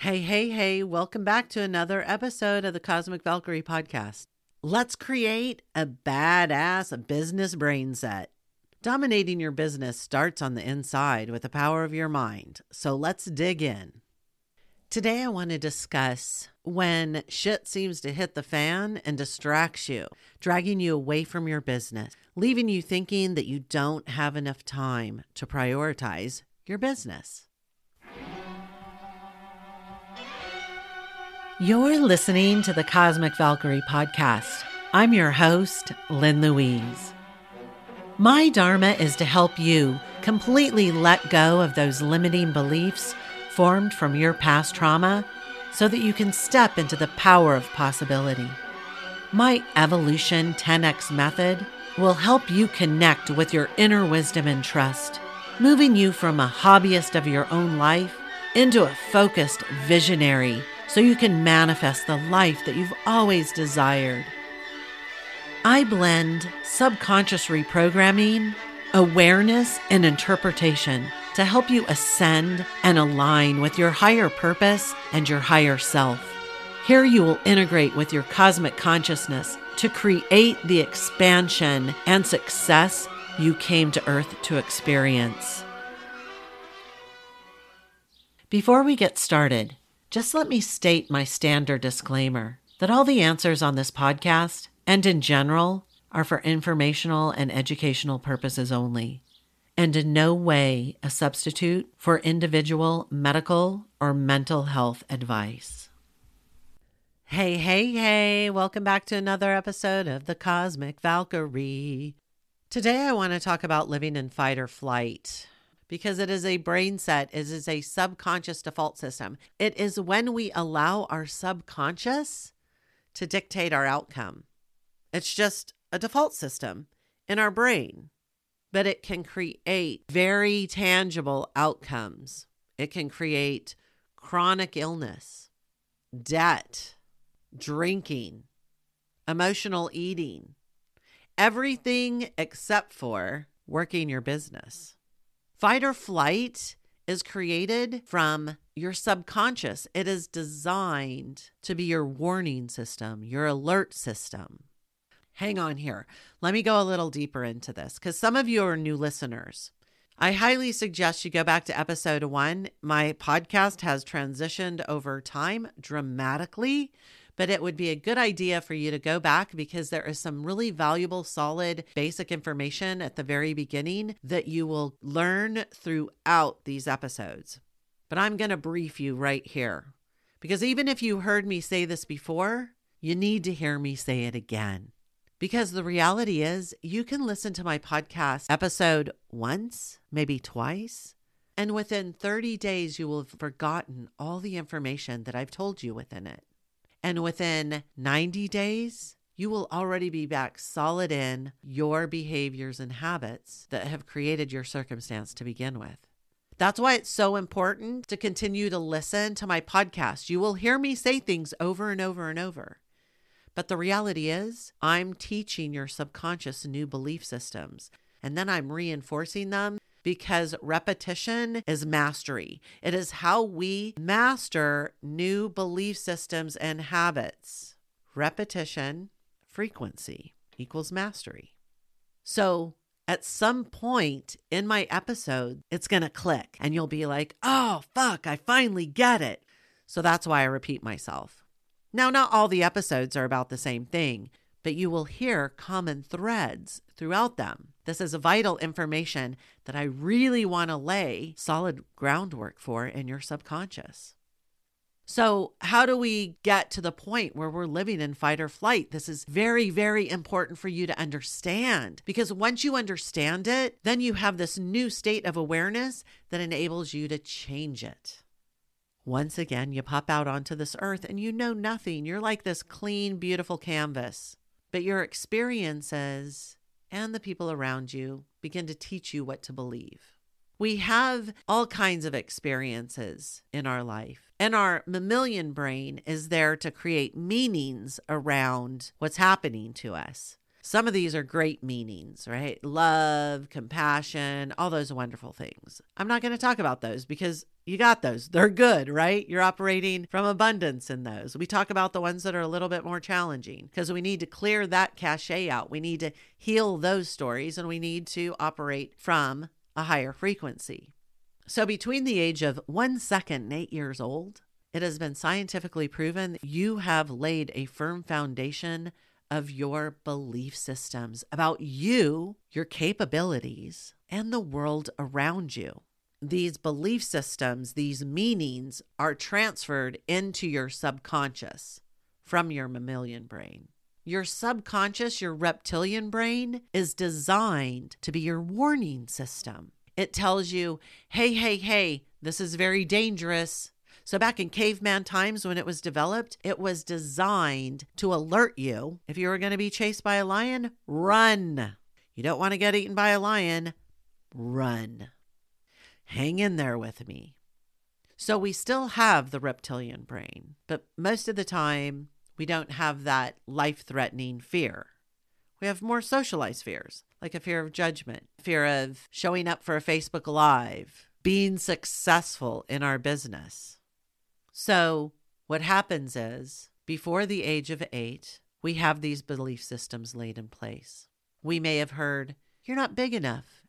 [0.00, 4.26] Hey, hey, hey, welcome back to another episode of the Cosmic Valkyrie podcast.
[4.62, 8.30] Let's create a badass business brain set.
[8.82, 12.60] Dominating your business starts on the inside with the power of your mind.
[12.70, 14.02] So let's dig in.
[14.90, 20.08] Today, I want to discuss when shit seems to hit the fan and distracts you,
[20.40, 25.22] dragging you away from your business, leaving you thinking that you don't have enough time
[25.36, 27.45] to prioritize your business.
[31.58, 34.62] You're listening to the Cosmic Valkyrie podcast.
[34.92, 37.14] I'm your host, Lynn Louise.
[38.18, 43.14] My Dharma is to help you completely let go of those limiting beliefs
[43.48, 45.24] formed from your past trauma
[45.72, 48.50] so that you can step into the power of possibility.
[49.32, 51.64] My Evolution 10X method
[51.96, 55.20] will help you connect with your inner wisdom and trust,
[55.58, 58.14] moving you from a hobbyist of your own life
[58.54, 64.24] into a focused visionary so you can manifest the life that you've always desired.
[65.64, 68.54] I blend subconscious reprogramming,
[68.94, 75.40] awareness, and interpretation to help you ascend and align with your higher purpose and your
[75.40, 76.32] higher self.
[76.86, 83.54] Here you will integrate with your cosmic consciousness to create the expansion and success you
[83.54, 85.64] came to Earth to experience.
[88.48, 89.76] Before we get started,
[90.16, 95.04] just let me state my standard disclaimer that all the answers on this podcast and
[95.04, 99.22] in general are for informational and educational purposes only,
[99.76, 105.90] and in no way a substitute for individual medical or mental health advice.
[107.26, 112.14] Hey, hey, hey, welcome back to another episode of the Cosmic Valkyrie.
[112.70, 115.46] Today I want to talk about living in fight or flight
[115.88, 119.36] because it is a brain set, it is a subconscious default system.
[119.58, 122.52] It is when we allow our subconscious
[123.14, 124.44] to dictate our outcome.
[125.12, 126.86] It's just a default system
[127.28, 128.10] in our brain,
[128.72, 132.46] but it can create very tangible outcomes.
[132.76, 133.74] It can create
[134.16, 135.50] chronic illness,
[136.20, 136.96] debt,
[137.56, 138.42] drinking,
[139.28, 140.54] emotional eating,
[141.38, 144.95] everything except for working your business.
[145.58, 149.88] Fight or flight is created from your subconscious.
[149.94, 154.64] It is designed to be your warning system, your alert system.
[155.32, 156.06] Hang on here.
[156.42, 159.72] Let me go a little deeper into this because some of you are new listeners.
[160.18, 162.68] I highly suggest you go back to episode one.
[162.82, 166.92] My podcast has transitioned over time dramatically
[167.36, 170.18] but it would be a good idea for you to go back because there is
[170.18, 176.64] some really valuable, solid, basic information at the very beginning that you will learn throughout
[176.64, 177.60] these episodes.
[178.08, 179.94] But I'm going to brief you right here
[180.40, 182.70] because even if you heard me say this before,
[183.00, 184.92] you need to hear me say it again.
[185.38, 191.14] Because the reality is, you can listen to my podcast episode once, maybe twice,
[191.58, 195.94] and within 30 days, you will have forgotten all the information that I've told you
[195.94, 196.42] within it.
[197.06, 203.68] And within 90 days, you will already be back solid in your behaviors and habits
[203.70, 205.98] that have created your circumstance to begin with.
[206.58, 210.28] That's why it's so important to continue to listen to my podcast.
[210.28, 212.78] You will hear me say things over and over and over.
[213.54, 217.88] But the reality is, I'm teaching your subconscious new belief systems,
[218.20, 222.60] and then I'm reinforcing them because repetition is mastery.
[222.80, 227.74] It is how we master new belief systems and habits.
[228.14, 229.10] Repetition,
[229.48, 231.54] frequency equals mastery.
[232.22, 232.74] So,
[233.08, 237.82] at some point in my episode, it's going to click and you'll be like, oh,
[237.92, 239.42] fuck, I finally get it.
[239.88, 241.44] So that's why I repeat myself.
[241.92, 244.30] Now, not all the episodes are about the same thing,
[244.66, 247.68] but you will hear common threads throughout them.
[247.84, 253.20] This is vital information that I really want to lay solid groundwork for in your
[253.20, 254.16] subconscious.
[255.04, 258.90] So, how do we get to the point where we're living in fight or flight?
[258.90, 264.00] This is very, very important for you to understand because once you understand it, then
[264.00, 268.24] you have this new state of awareness that enables you to change it.
[269.04, 272.04] Once again, you pop out onto this earth and you know nothing.
[272.04, 274.36] You're like this clean, beautiful canvas
[274.76, 276.58] but your experiences
[276.90, 280.12] and the people around you begin to teach you what to believe.
[280.58, 286.56] We have all kinds of experiences in our life, and our mammalian brain is there
[286.58, 290.36] to create meanings around what's happening to us.
[290.66, 292.58] Some of these are great meanings, right?
[292.64, 295.80] Love, compassion, all those wonderful things.
[295.96, 298.30] I'm not going to talk about those because you got those.
[298.30, 299.28] They're good, right?
[299.28, 301.36] You're operating from abundance in those.
[301.36, 304.18] We talk about the ones that are a little bit more challenging because we need
[304.18, 305.70] to clear that cachet out.
[305.70, 310.94] We need to heal those stories and we need to operate from a higher frequency.
[311.46, 314.40] So, between the age of one second and eight years old,
[314.74, 318.90] it has been scientifically proven you have laid a firm foundation
[319.30, 325.82] of your belief systems about you, your capabilities, and the world around you.
[326.22, 331.80] These belief systems, these meanings are transferred into your subconscious
[332.24, 333.68] from your mammalian brain.
[334.04, 339.72] Your subconscious, your reptilian brain, is designed to be your warning system.
[339.96, 343.72] It tells you, hey, hey, hey, this is very dangerous.
[344.06, 349.00] So, back in caveman times when it was developed, it was designed to alert you
[349.08, 351.76] if you were going to be chased by a lion, run.
[352.14, 353.74] You don't want to get eaten by a lion,
[354.32, 355.08] run.
[356.04, 357.34] Hang in there with me.
[358.16, 363.02] So, we still have the reptilian brain, but most of the time, we don't have
[363.02, 364.86] that life threatening fear.
[365.60, 369.76] We have more socialized fears, like a fear of judgment, fear of showing up for
[369.76, 373.80] a Facebook Live, being successful in our business.
[374.58, 375.12] So,
[375.48, 380.48] what happens is, before the age of eight, we have these belief systems laid in
[380.48, 381.08] place.
[381.42, 383.66] We may have heard, You're not big enough.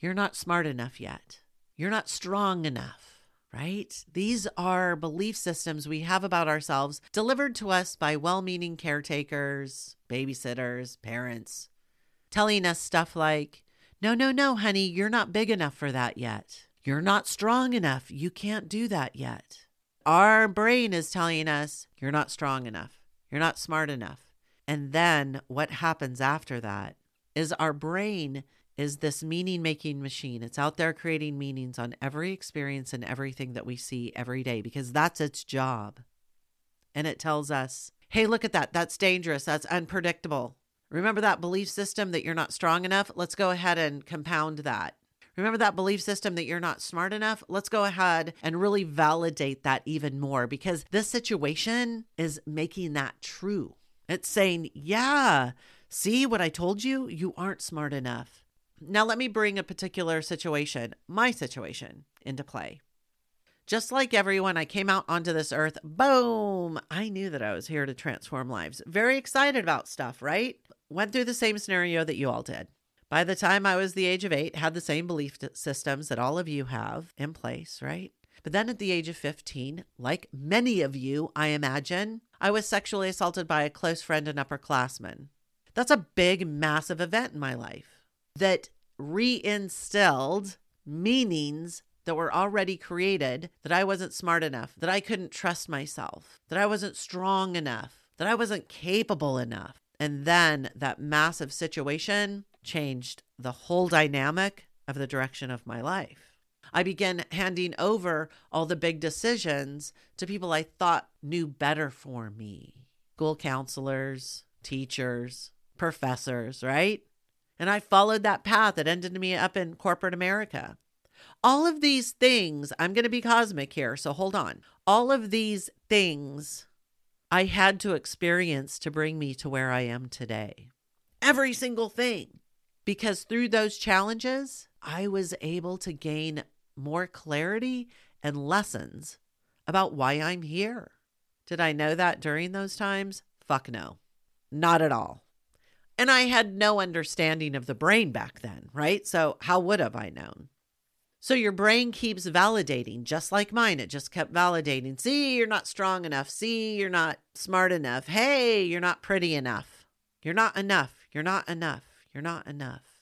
[0.00, 1.40] You're not smart enough yet.
[1.76, 3.20] You're not strong enough,
[3.52, 3.94] right?
[4.10, 9.96] These are belief systems we have about ourselves delivered to us by well meaning caretakers,
[10.08, 11.68] babysitters, parents,
[12.30, 13.64] telling us stuff like,
[14.00, 16.68] No, no, no, honey, you're not big enough for that yet.
[16.82, 18.10] You're not strong enough.
[18.10, 19.66] You can't do that yet.
[20.04, 23.00] Our brain is telling us, you're not strong enough,
[23.30, 24.26] you're not smart enough.
[24.66, 26.96] And then what happens after that
[27.34, 28.44] is our brain
[28.76, 30.42] is this meaning making machine.
[30.42, 34.60] It's out there creating meanings on every experience and everything that we see every day
[34.60, 36.00] because that's its job.
[36.94, 38.72] And it tells us, hey, look at that.
[38.72, 39.44] That's dangerous.
[39.44, 40.56] That's unpredictable.
[40.90, 43.10] Remember that belief system that you're not strong enough?
[43.14, 44.96] Let's go ahead and compound that.
[45.36, 47.42] Remember that belief system that you're not smart enough?
[47.48, 53.14] Let's go ahead and really validate that even more because this situation is making that
[53.22, 53.76] true.
[54.08, 55.52] It's saying, yeah,
[55.88, 57.08] see what I told you?
[57.08, 58.44] You aren't smart enough.
[58.78, 62.80] Now, let me bring a particular situation, my situation, into play.
[63.66, 67.68] Just like everyone, I came out onto this earth, boom, I knew that I was
[67.68, 68.82] here to transform lives.
[68.86, 70.56] Very excited about stuff, right?
[70.90, 72.66] Went through the same scenario that you all did.
[73.12, 76.18] By the time I was the age of eight, had the same belief systems that
[76.18, 78.10] all of you have in place, right?
[78.42, 82.66] But then at the age of 15, like many of you, I imagine, I was
[82.66, 85.26] sexually assaulted by a close friend and upperclassman.
[85.74, 88.00] That's a big, massive event in my life
[88.36, 90.56] that reinstilled
[90.86, 96.40] meanings that were already created that I wasn't smart enough, that I couldn't trust myself,
[96.48, 99.82] that I wasn't strong enough, that I wasn't capable enough.
[100.00, 106.38] And then that massive situation changed the whole dynamic of the direction of my life.
[106.72, 112.30] I began handing over all the big decisions to people I thought knew better for
[112.30, 112.74] me
[113.14, 117.02] school counselors, teachers, professors, right?
[117.58, 120.76] And I followed that path that ended me up in corporate America.
[121.44, 124.62] All of these things, I'm going to be cosmic here, so hold on.
[124.86, 126.66] All of these things
[127.30, 130.68] I had to experience to bring me to where I am today.
[131.20, 132.40] Every single thing
[132.84, 136.44] because through those challenges, I was able to gain
[136.76, 137.88] more clarity
[138.22, 139.18] and lessons
[139.66, 140.92] about why I'm here.
[141.46, 143.22] Did I know that during those times?
[143.46, 143.98] Fuck no,
[144.50, 145.24] not at all.
[145.98, 149.06] And I had no understanding of the brain back then, right?
[149.06, 150.48] So, how would have I known?
[151.20, 153.78] So, your brain keeps validating, just like mine.
[153.78, 155.00] It just kept validating.
[155.00, 156.30] See, you're not strong enough.
[156.30, 158.08] See, you're not smart enough.
[158.08, 159.84] Hey, you're not pretty enough.
[160.22, 161.06] You're not enough.
[161.12, 161.82] You're not enough.
[162.12, 163.00] You're not enough.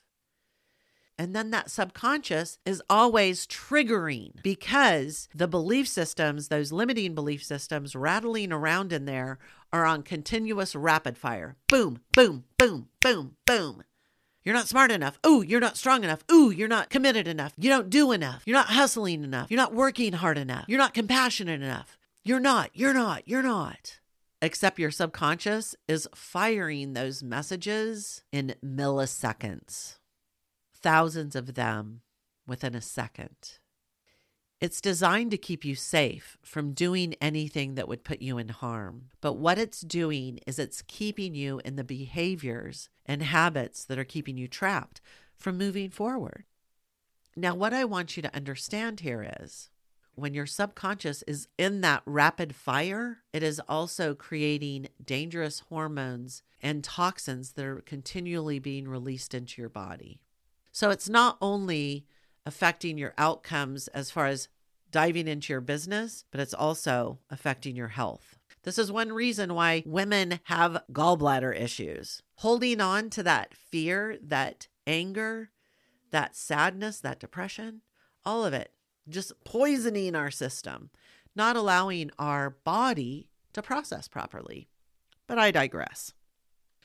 [1.18, 7.94] And then that subconscious is always triggering because the belief systems, those limiting belief systems
[7.94, 9.38] rattling around in there,
[9.70, 11.56] are on continuous rapid fire.
[11.68, 13.82] Boom, boom, boom, boom, boom.
[14.44, 15.18] You're not smart enough.
[15.26, 16.24] Ooh, you're not strong enough.
[16.32, 17.52] Ooh, you're not committed enough.
[17.58, 18.42] You don't do enough.
[18.46, 19.50] You're not hustling enough.
[19.50, 20.64] You're not working hard enough.
[20.68, 21.98] You're not compassionate enough.
[22.24, 22.70] You're not.
[22.72, 23.28] You're not.
[23.28, 23.99] You're not
[24.42, 29.98] except your subconscious is firing those messages in milliseconds,
[30.74, 32.00] thousands of them
[32.46, 33.58] within a second.
[34.60, 39.06] It's designed to keep you safe from doing anything that would put you in harm.
[39.22, 44.04] But what it's doing is it's keeping you in the behaviors and habits that are
[44.04, 45.00] keeping you trapped
[45.34, 46.44] from moving forward.
[47.34, 49.70] Now, what I want you to understand here is
[50.20, 56.84] when your subconscious is in that rapid fire, it is also creating dangerous hormones and
[56.84, 60.20] toxins that are continually being released into your body.
[60.72, 62.06] So it's not only
[62.46, 64.48] affecting your outcomes as far as
[64.90, 68.38] diving into your business, but it's also affecting your health.
[68.62, 72.22] This is one reason why women have gallbladder issues.
[72.36, 75.50] Holding on to that fear, that anger,
[76.10, 77.82] that sadness, that depression,
[78.24, 78.72] all of it
[79.08, 80.90] just poisoning our system,
[81.34, 84.68] not allowing our body to process properly.
[85.26, 86.12] But I digress.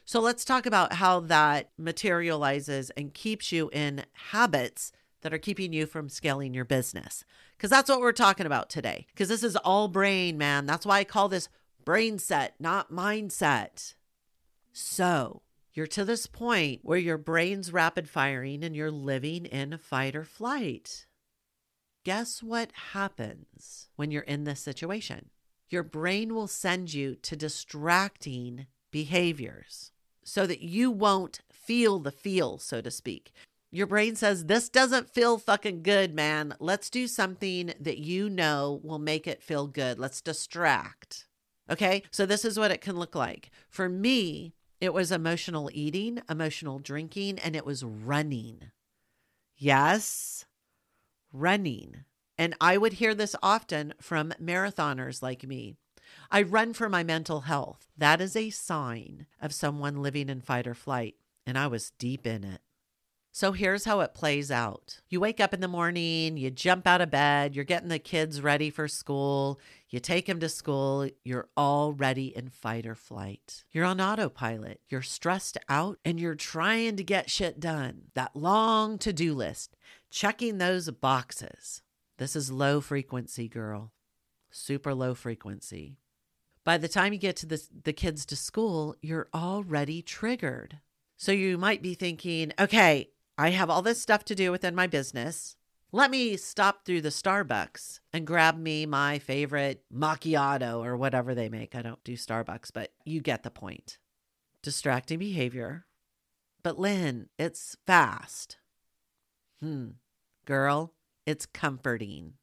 [0.06, 4.92] So let's talk about how that materializes and keeps you in habits
[5.22, 7.26] that are keeping you from scaling your business.
[7.58, 9.08] Because that's what we're talking about today.
[9.10, 10.68] Because this is all brain, man.
[10.68, 11.50] That's why I call this
[11.84, 13.96] brain set, not mindset.
[14.72, 15.42] So
[15.74, 20.24] you're to this point where your brain's rapid firing and you're living in fight or
[20.24, 21.08] flight.
[22.06, 25.32] Guess what happens when you're in this situation?
[25.70, 29.92] Your brain will send you to distracting behaviors
[30.24, 33.34] so that you won't feel the feel, so to speak.
[33.72, 36.54] Your brain says, This doesn't feel fucking good, man.
[36.60, 39.98] Let's do something that you know will make it feel good.
[39.98, 41.26] Let's distract.
[41.72, 42.04] Okay.
[42.12, 43.50] So, this is what it can look like.
[43.68, 48.70] For me, it was emotional eating, emotional drinking, and it was running.
[49.58, 50.46] Yes,
[51.40, 52.04] running.
[52.38, 55.76] And I would hear this often from marathoners like me.
[56.32, 57.88] I run for my mental health.
[57.98, 61.16] That is a sign of someone living in fight or flight.
[61.46, 62.62] And I was deep in it.
[63.36, 65.02] So here's how it plays out.
[65.10, 68.40] You wake up in the morning, you jump out of bed, you're getting the kids
[68.40, 73.66] ready for school, you take them to school, you're already in fight or flight.
[73.74, 78.04] You're on autopilot, you're stressed out, and you're trying to get shit done.
[78.14, 79.76] That long to do list,
[80.10, 81.82] checking those boxes.
[82.18, 83.92] This is low frequency, girl.
[84.52, 85.98] Super low frequency.
[86.64, 90.80] By the time you get to the, the kids to school, you're already triggered.
[91.18, 94.88] So you might be thinking, okay, I have all this stuff to do within my
[94.88, 95.58] business.
[95.92, 101.48] Let me stop through the Starbucks and grab me my favorite macchiato or whatever they
[101.48, 101.76] make.
[101.76, 103.98] I don't do Starbucks, but you get the point.
[104.62, 105.86] Distracting behavior.
[106.64, 108.58] But Lynn, it's fast.
[109.66, 109.88] Hmm.
[110.46, 110.94] Girl,
[111.26, 112.34] it's comforting.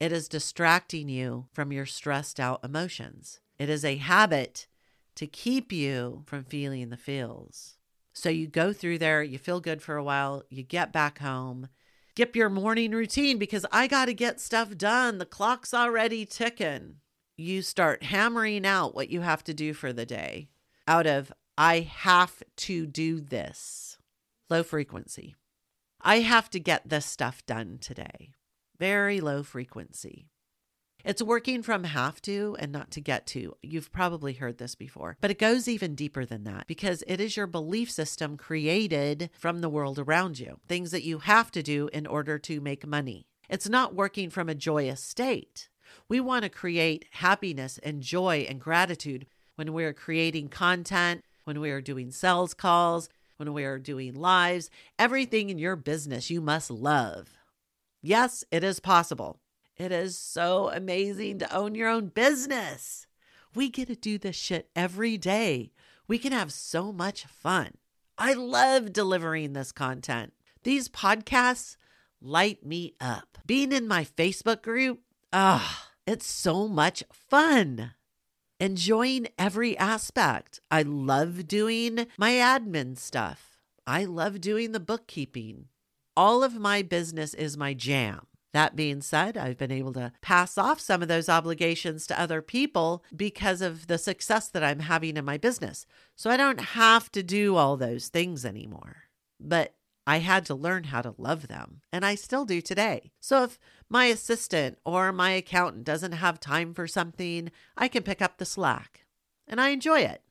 [0.00, 3.38] It is distracting you from your stressed out emotions.
[3.60, 4.66] It is a habit
[5.14, 7.76] to keep you from feeling the feels.
[8.12, 11.68] So you go through there, you feel good for a while, you get back home,
[12.10, 15.18] skip your morning routine because I got to get stuff done.
[15.18, 16.96] The clock's already ticking.
[17.36, 20.48] You start hammering out what you have to do for the day
[20.88, 23.98] out of, I have to do this.
[24.50, 25.36] Low frequency.
[26.00, 28.30] I have to get this stuff done today.
[28.78, 30.28] Very low frequency.
[31.04, 33.54] It's working from have to and not to get to.
[33.62, 37.36] You've probably heard this before, but it goes even deeper than that because it is
[37.36, 41.88] your belief system created from the world around you, things that you have to do
[41.92, 43.26] in order to make money.
[43.48, 45.68] It's not working from a joyous state.
[46.08, 51.70] We want to create happiness and joy and gratitude when we're creating content, when we
[51.70, 54.68] are doing sales calls, when we are doing lives,
[54.98, 57.28] everything in your business you must love.
[58.02, 59.38] Yes, it is possible.
[59.76, 63.06] It is so amazing to own your own business.
[63.54, 65.70] We get to do this shit every day.
[66.08, 67.74] We can have so much fun.
[68.18, 70.32] I love delivering this content.
[70.64, 71.76] These podcasts
[72.20, 73.38] light me up.
[73.46, 75.00] Being in my Facebook group,
[75.32, 77.92] ah, it's so much fun.
[78.60, 80.58] Enjoying every aspect.
[80.68, 83.56] I love doing my admin stuff.
[83.86, 85.66] I love doing the bookkeeping.
[86.16, 88.26] All of my business is my jam.
[88.52, 92.42] That being said, I've been able to pass off some of those obligations to other
[92.42, 95.86] people because of the success that I'm having in my business.
[96.16, 99.04] So I don't have to do all those things anymore.
[99.38, 99.74] But
[100.08, 103.12] I had to learn how to love them, and I still do today.
[103.20, 103.58] So if
[103.90, 108.46] my assistant or my accountant doesn't have time for something, I can pick up the
[108.46, 109.04] slack,
[109.46, 110.22] and I enjoy it.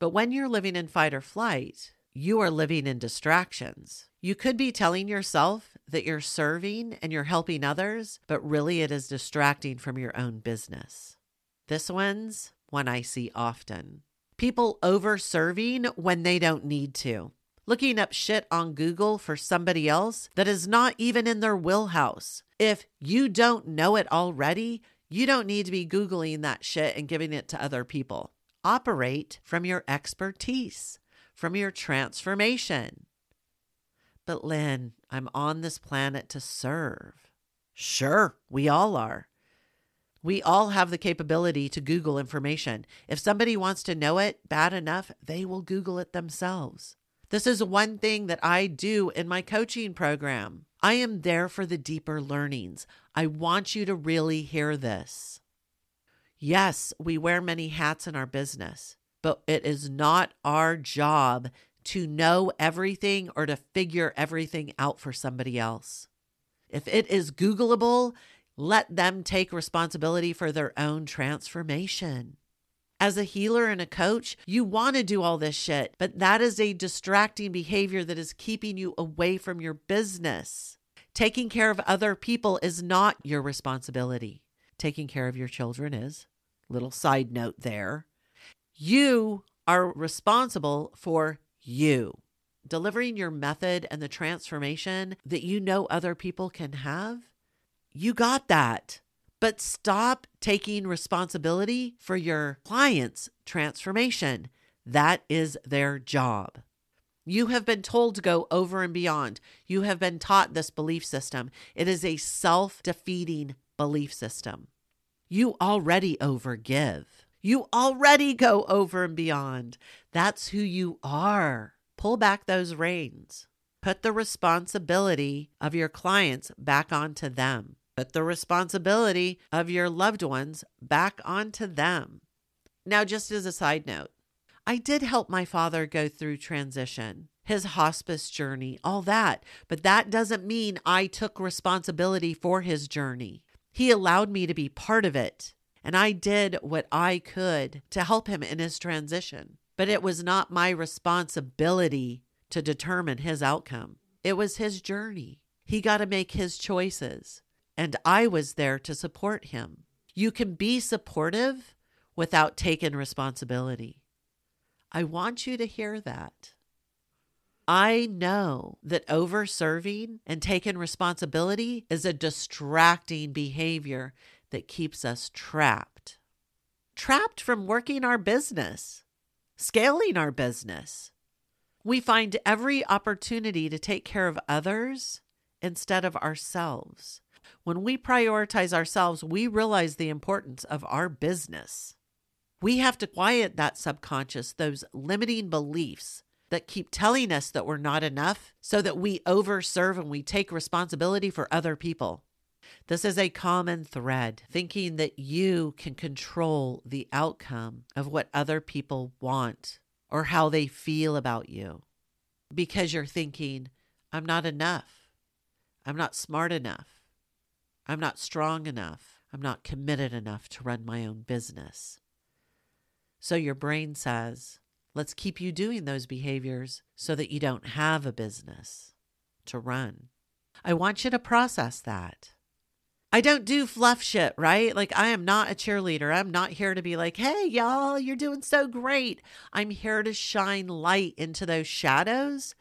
[0.00, 4.10] But when you're living in fight or flight, you are living in distractions.
[4.20, 8.90] You could be telling yourself that you're serving and you're helping others, but really it
[8.90, 11.16] is distracting from your own business.
[11.68, 14.02] This one's one I see often.
[14.36, 17.32] People over serving when they don't need to.
[17.66, 22.42] Looking up shit on Google for somebody else that is not even in their wheelhouse.
[22.58, 27.08] If you don't know it already, you don't need to be Googling that shit and
[27.08, 28.32] giving it to other people.
[28.64, 30.98] Operate from your expertise,
[31.34, 33.06] from your transformation.
[34.26, 37.30] But Lynn, I'm on this planet to serve.
[37.74, 39.26] Sure, we all are.
[40.22, 42.84] We all have the capability to Google information.
[43.08, 46.96] If somebody wants to know it bad enough, they will Google it themselves.
[47.30, 50.66] This is one thing that I do in my coaching program.
[50.82, 52.88] I am there for the deeper learnings.
[53.14, 55.40] I want you to really hear this.
[56.40, 61.50] Yes, we wear many hats in our business, but it is not our job
[61.84, 66.08] to know everything or to figure everything out for somebody else.
[66.68, 68.12] If it is Googleable,
[68.56, 72.38] let them take responsibility for their own transformation.
[73.02, 76.42] As a healer and a coach, you want to do all this shit, but that
[76.42, 80.76] is a distracting behavior that is keeping you away from your business.
[81.14, 84.42] Taking care of other people is not your responsibility.
[84.76, 86.26] Taking care of your children is.
[86.68, 88.04] Little side note there.
[88.74, 92.18] You are responsible for you.
[92.68, 97.20] Delivering your method and the transformation that you know other people can have,
[97.92, 99.00] you got that.
[99.40, 104.48] But stop taking responsibility for your client's transformation.
[104.84, 106.58] That is their job.
[107.24, 109.40] You have been told to go over and beyond.
[109.66, 111.50] You have been taught this belief system.
[111.74, 114.68] It is a self defeating belief system.
[115.28, 117.06] You already overgive.
[117.40, 119.78] You already go over and beyond.
[120.12, 121.74] That's who you are.
[121.96, 123.46] Pull back those reins.
[123.80, 127.76] Put the responsibility of your clients back onto them.
[127.96, 132.20] Put the responsibility of your loved ones back onto them.
[132.86, 134.10] Now, just as a side note,
[134.66, 140.10] I did help my father go through transition, his hospice journey, all that, but that
[140.10, 143.42] doesn't mean I took responsibility for his journey.
[143.72, 145.54] He allowed me to be part of it.
[145.82, 149.56] And I did what I could to help him in his transition.
[149.76, 153.96] But it was not my responsibility to determine his outcome.
[154.22, 155.40] It was his journey.
[155.64, 157.40] He got to make his choices.
[157.80, 159.84] And I was there to support him.
[160.14, 161.74] You can be supportive
[162.14, 164.02] without taking responsibility.
[164.92, 166.52] I want you to hear that.
[167.66, 174.12] I know that over serving and taking responsibility is a distracting behavior
[174.50, 176.18] that keeps us trapped.
[176.94, 179.04] Trapped from working our business,
[179.56, 181.12] scaling our business.
[181.82, 185.22] We find every opportunity to take care of others
[185.62, 187.22] instead of ourselves.
[187.64, 191.96] When we prioritize ourselves, we realize the importance of our business.
[192.62, 197.76] We have to quiet that subconscious, those limiting beliefs that keep telling us that we're
[197.76, 202.24] not enough so that we overserve and we take responsibility for other people.
[202.88, 208.60] This is a common thread, thinking that you can control the outcome of what other
[208.60, 209.78] people want
[210.10, 211.82] or how they feel about you
[212.54, 213.68] because you're thinking,
[214.12, 215.08] I'm not enough.
[215.86, 216.99] I'm not smart enough.
[217.90, 219.18] I'm not strong enough.
[219.32, 221.98] I'm not committed enough to run my own business.
[223.18, 224.60] So your brain says,
[224.94, 228.94] let's keep you doing those behaviors so that you don't have a business
[229.46, 230.04] to run.
[230.64, 232.32] I want you to process that.
[233.12, 234.72] I don't do fluff shit, right?
[234.72, 236.14] Like, I am not a cheerleader.
[236.14, 239.20] I'm not here to be like, hey, y'all, you're doing so great.
[239.52, 242.54] I'm here to shine light into those shadows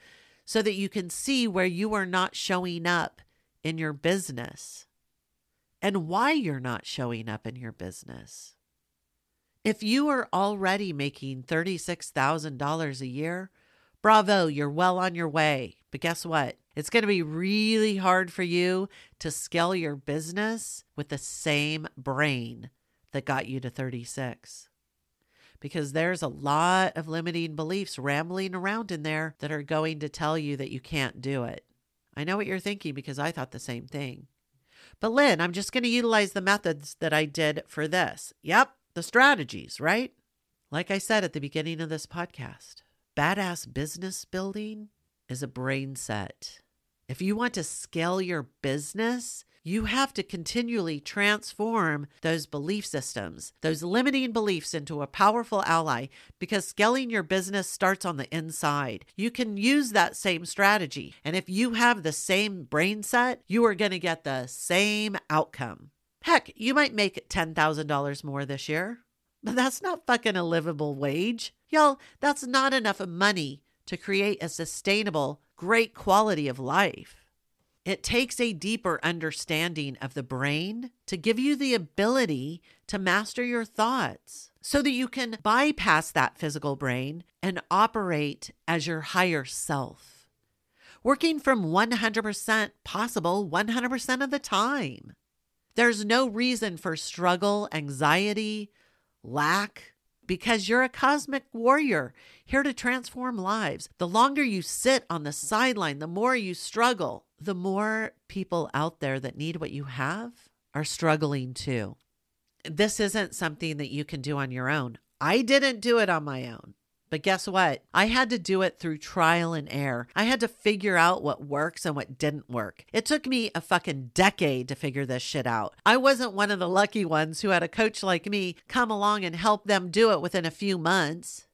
[0.43, 3.21] so that you can see where you are not showing up
[3.63, 4.87] in your business
[5.81, 8.55] and why you're not showing up in your business.
[9.63, 13.51] If you are already making $36,000 a year,
[14.01, 15.75] bravo, you're well on your way.
[15.91, 16.57] But guess what?
[16.75, 18.87] It's going to be really hard for you
[19.19, 22.69] to scale your business with the same brain
[23.11, 24.69] that got you to 36.
[25.59, 30.07] Because there's a lot of limiting beliefs rambling around in there that are going to
[30.07, 31.65] tell you that you can't do it.
[32.15, 34.27] I know what you're thinking because I thought the same thing.
[34.99, 38.33] But Lynn, I'm just going to utilize the methods that I did for this.
[38.41, 40.13] Yep, the strategies, right?
[40.71, 42.83] Like I said at the beginning of this podcast,
[43.15, 44.89] badass business building
[45.29, 46.59] is a brain set.
[47.07, 53.54] If you want to scale your business, you have to continually transform those belief systems,
[53.62, 56.08] those limiting beliefs into a powerful ally
[56.39, 59.06] because scaling your business starts on the inside.
[59.15, 61.13] You can use that same strategy.
[61.24, 65.17] And if you have the same brain set, you are going to get the same
[65.30, 65.91] outcome.
[66.24, 69.00] Heck, you might make $10,000 more this year,
[69.41, 71.54] but that's not fucking a livable wage.
[71.69, 77.18] Y'all, that's not enough money to create a sustainable, great quality of life.
[77.89, 83.43] It takes a deeper understanding of the brain to give you the ability to master
[83.43, 89.43] your thoughts so that you can bypass that physical brain and operate as your higher
[89.43, 90.28] self.
[91.02, 95.13] Working from 100% possible 100% of the time.
[95.73, 98.69] There's no reason for struggle, anxiety,
[99.23, 99.93] lack,
[100.28, 102.13] because you're a cosmic warrior
[102.45, 103.89] here to transform lives.
[103.97, 108.99] The longer you sit on the sideline, the more you struggle, the more people out
[108.99, 110.32] there that need what you have
[110.73, 111.95] are struggling too.
[112.63, 114.97] This isn't something that you can do on your own.
[115.21, 116.73] I didn't do it on my own.
[117.10, 117.84] But guess what?
[117.93, 120.08] I had to do it through trial and error.
[120.15, 122.86] I had to figure out what works and what didn't work.
[122.93, 125.73] It took me a fucking decade to figure this shit out.
[125.86, 129.25] I wasn't one of the lucky ones who had a coach like me come along
[129.25, 131.47] and help them do it within a few months.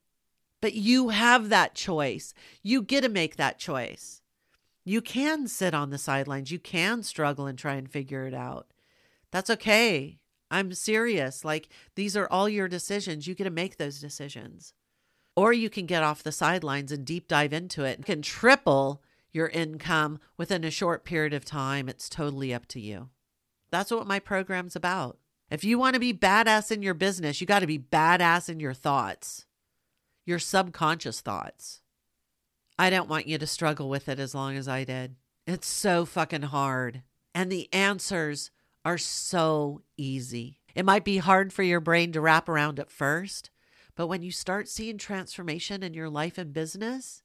[0.62, 2.34] But you have that choice.
[2.62, 4.22] You get to make that choice.
[4.86, 6.52] You can sit on the sidelines.
[6.52, 8.68] You can struggle and try and figure it out.
[9.32, 10.20] That's okay.
[10.52, 11.44] I'm serious.
[11.44, 13.26] Like, these are all your decisions.
[13.26, 14.74] You get to make those decisions.
[15.36, 19.02] Or you can get off the sidelines and deep dive into it and can triple
[19.34, 21.90] your income within a short period of time.
[21.90, 23.10] It's totally up to you.
[23.72, 25.18] That's what my program's about.
[25.50, 28.60] If you want to be badass in your business, you got to be badass in
[28.60, 29.46] your thoughts,
[30.26, 31.82] your subconscious thoughts.
[32.78, 35.16] I don't want you to struggle with it as long as I did.
[35.48, 37.04] It's so fucking hard.
[37.34, 38.52] And the answers
[38.84, 40.60] are so easy.
[40.76, 43.50] It might be hard for your brain to wrap around at first,
[43.96, 47.24] but when you start seeing transformation in your life and business,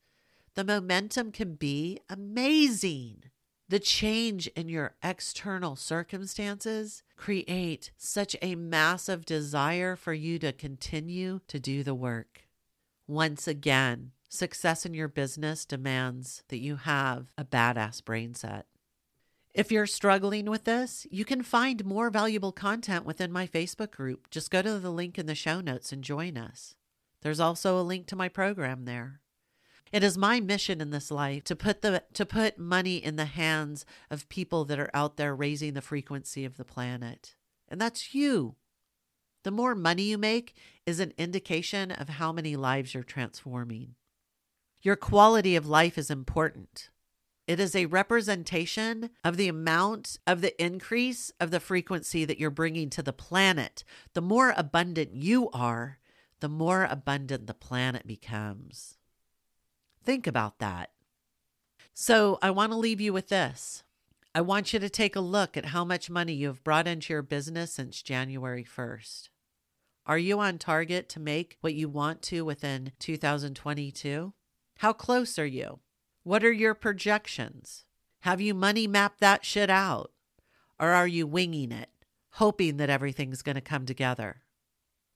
[0.54, 3.24] the momentum can be amazing.
[3.68, 11.40] The change in your external circumstances create such a massive desire for you to continue
[11.46, 12.48] to do the work.
[13.06, 18.66] Once again, success in your business demands that you have a badass brain set.
[19.52, 24.30] If you're struggling with this, you can find more valuable content within my Facebook group.
[24.30, 26.76] Just go to the link in the show notes and join us.
[27.22, 29.20] There's also a link to my program there.
[29.92, 33.24] It is my mission in this life to put the to put money in the
[33.24, 37.34] hands of people that are out there raising the frequency of the planet.
[37.68, 38.54] And that's you.
[39.42, 40.54] The more money you make
[40.86, 43.96] is an indication of how many lives you're transforming.
[44.82, 46.88] Your quality of life is important.
[47.46, 52.48] It is a representation of the amount of the increase of the frequency that you're
[52.48, 53.84] bringing to the planet.
[54.14, 55.98] The more abundant you are,
[56.40, 58.96] the more abundant the planet becomes.
[60.02, 60.90] Think about that.
[61.92, 63.82] So, I want to leave you with this.
[64.34, 67.12] I want you to take a look at how much money you have brought into
[67.12, 69.28] your business since January 1st.
[70.06, 74.32] Are you on target to make what you want to within 2022?
[74.80, 75.80] How close are you?
[76.22, 77.84] What are your projections?
[78.20, 80.10] Have you money mapped that shit out?
[80.78, 81.90] Or are you winging it,
[82.36, 84.40] hoping that everything's going to come together?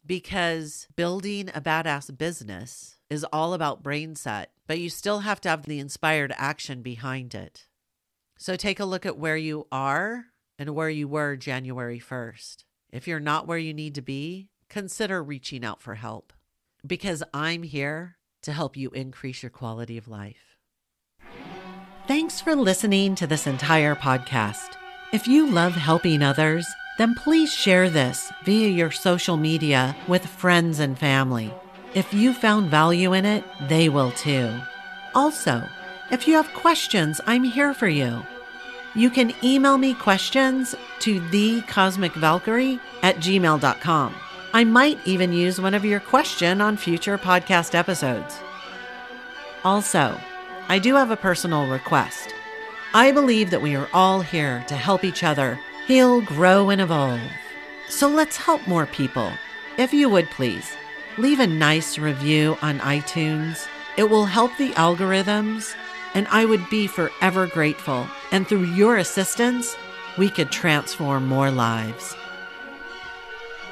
[0.05, 5.49] Because building a badass business is all about brain set, but you still have to
[5.49, 7.65] have the inspired action behind it.
[8.37, 10.27] So take a look at where you are
[10.59, 12.65] and where you were January 1st.
[12.93, 16.35] If you're not where you need to be, consider reaching out for help
[16.87, 20.57] because I'm here to help you increase your quality of life.
[22.07, 24.77] Thanks for listening to this entire podcast.
[25.13, 26.67] If you love helping others,
[26.99, 31.53] then please share this via your social media with friends and family.
[31.95, 34.53] If you found value in it, they will too.
[35.15, 35.67] Also,
[36.11, 38.23] if you have questions, I'm here for you.
[38.95, 44.15] You can email me questions to thecosmicvalkyrie at gmail.com.
[44.55, 48.39] I might even use one of your question on future podcast episodes.
[49.65, 50.17] Also,
[50.69, 52.33] I do have a personal request.
[52.95, 57.21] I believe that we are all here to help each other heal, grow, and evolve.
[57.89, 59.33] So let's help more people.
[59.77, 60.71] If you would please,
[61.19, 63.67] leave a nice review on iTunes.
[63.97, 65.75] It will help the algorithms,
[66.15, 68.07] and I would be forever grateful.
[68.31, 69.75] And through your assistance,
[70.17, 72.15] we could transform more lives.